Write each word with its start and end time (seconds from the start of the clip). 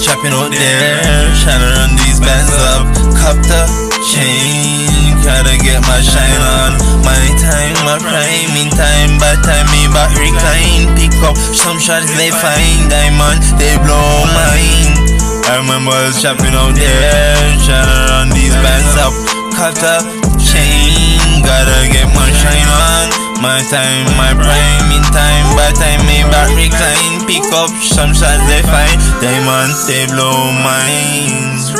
boys 0.00 0.06
trapping 0.06 0.32
out 0.32 0.50
there, 0.50 1.00
trying 1.44 1.60
to 1.60 1.70
run 1.76 1.96
these 1.96 2.20
bands 2.20 2.52
up. 2.72 2.86
Cop 3.20 3.36
the 3.44 3.62
chain, 4.08 4.88
gotta 5.24 5.56
get 5.60 5.80
my 5.84 6.00
shine 6.00 6.40
on. 6.40 6.72
My 7.04 7.20
time, 7.36 7.76
my 7.84 7.98
prime, 8.00 8.48
meantime, 8.56 9.18
bad 9.20 9.44
time, 9.44 9.66
me 9.68 9.88
back 9.92 10.12
recline. 10.16 10.96
Pick 10.96 11.12
up 11.24 11.36
some 11.36 11.78
shots 11.78 12.08
they 12.16 12.30
find, 12.30 12.88
diamond, 12.88 13.42
they 13.60 13.76
blow 13.84 14.24
mine. 14.32 14.96
I 15.50 15.60
remember 15.60 15.92
us 15.92 16.20
trapping 16.20 16.54
out 16.54 16.74
there, 16.74 17.36
trying 17.66 17.88
to 17.88 18.00
run 18.08 18.28
these 18.30 18.54
bands 18.64 18.94
up. 18.96 19.12
Cop 19.52 19.74
the 19.76 19.96
chain, 20.40 21.44
gotta 21.44 21.88
get 21.92 22.08
my 22.16 22.28
shine 22.40 22.70
on. 22.72 23.06
My 23.40 23.60
time, 23.68 24.04
my 24.16 24.32
prime, 24.36 24.88
in 24.92 25.04
time, 25.12 25.46
bad 25.56 25.74
time, 25.76 26.00
me 26.08 26.24
back 26.28 26.48
recline. 26.56 27.19
Pick 27.30 27.46
up 27.54 27.70
some 27.78 28.10
shots 28.10 28.42
they 28.50 28.58
find, 28.66 28.98
diamonds 29.22 29.86
they 29.86 30.02
blow 30.10 30.50
minds. 30.66 31.70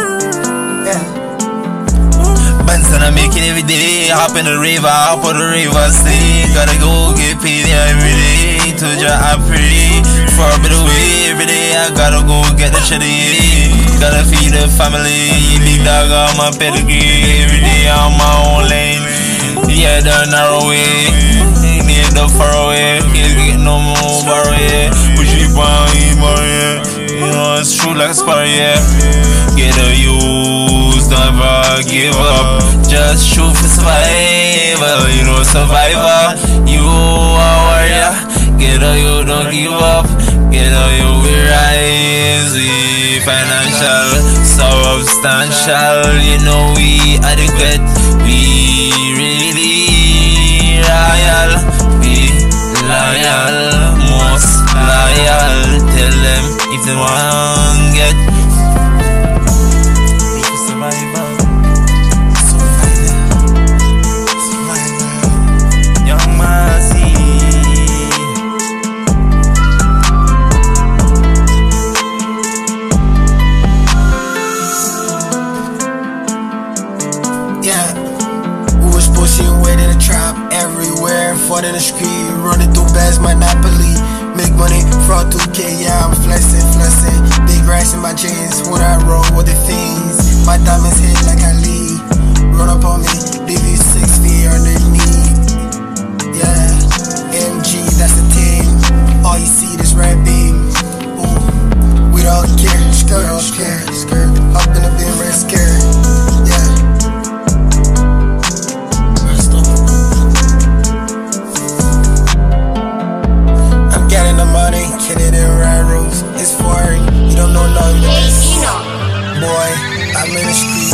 Benson 2.62 3.02
I'm 3.02 3.18
making 3.18 3.42
every 3.50 3.66
day, 3.66 4.14
hop 4.14 4.38
in 4.38 4.46
the 4.46 4.54
river, 4.62 4.86
hop 4.86 5.26
on 5.26 5.42
the 5.42 5.50
river, 5.50 5.90
stay. 5.90 6.46
Gotta 6.54 6.78
go 6.78 7.10
get 7.18 7.42
paid 7.42 7.66
every 7.66 8.14
day, 8.14 8.78
to 8.78 8.94
just 8.94 9.10
I 9.10 9.42
pray. 9.50 9.98
For 10.38 10.46
a 10.46 10.58
bit 10.62 10.70
away, 10.70 11.34
every 11.34 11.50
day 11.50 11.74
I 11.74 11.90
gotta 11.98 12.22
go 12.22 12.46
get 12.54 12.70
the 12.70 12.78
chili. 12.86 13.74
Gotta 13.98 14.22
feed 14.30 14.54
the 14.54 14.70
family, 14.78 15.34
big 15.66 15.82
dog 15.82 16.14
on 16.14 16.38
my 16.38 16.54
pedigree. 16.54 17.42
Every 17.42 17.58
day 17.58 17.90
on 17.90 18.14
my 18.14 18.54
own 18.54 18.70
lane, 18.70 19.02
yeah, 19.66 19.98
the 19.98 20.30
narrow 20.30 20.70
way. 20.70 21.49
Like 28.00 28.10
a 28.10 28.14
spar, 28.14 28.46
yeah. 28.46 28.80
Get 29.60 29.76
a 29.76 29.92
use, 29.92 31.04
never 31.12 31.84
give 31.84 32.16
up. 32.16 32.64
Just 32.88 33.28
shoot 33.28 33.52
for 33.52 33.68
survival, 33.68 35.04
you 35.12 35.24
know, 35.28 35.42
survivor. 35.44 36.32
You 36.64 36.80
are 36.80 37.58
warrior. 37.68 38.12
Get 38.56 38.80
a 38.80 38.92
you, 38.96 39.24
don't 39.28 39.52
give 39.52 39.76
up. 39.76 40.08
Get 40.48 40.72
a 40.72 40.84
you, 40.96 41.12
we 41.24 41.34
rise. 41.44 42.56
We 42.56 43.20
financial, 43.20 44.08
substantial. 44.48 46.00
You 46.24 46.40
know, 46.40 46.72
we 46.80 47.20
adequate. 47.20 47.84
We 48.24 48.96
really 49.12 50.80
royal. 50.88 51.52
We 52.00 52.32
loyal, 52.80 53.92
most 54.08 54.56
loyal. 54.72 55.84
Tell 55.92 56.16
them 56.24 56.44
if 56.72 56.86
they 56.86 56.96
want 56.96 57.69
street, 81.80 82.28
running 82.44 82.70
through 82.72 82.92
bags, 82.92 83.18
monopoly. 83.18 83.96
Make 84.36 84.52
money, 84.54 84.84
fraud 85.08 85.32
2K, 85.32 85.80
yeah, 85.80 86.04
I'm 86.04 86.14
flexing, 86.22 86.64
flexing. 86.76 87.20
Big 87.48 87.64
grass 87.64 87.94
in 87.94 88.00
my 88.00 88.14
jeans, 88.14 88.62
when 88.68 88.80
I 88.84 89.00
roll 89.08 89.24
with 89.34 89.48
the 89.48 89.56
fiends. 89.66 90.46
My 90.46 90.56
diamonds 90.60 91.00
hit 91.00 91.16
like 91.24 91.40
a 91.40 91.52
lead. 91.64 91.98
Run 92.54 92.68
up 92.68 92.84
on 92.84 93.00
me, 93.00 93.29
ministry. 120.32 120.89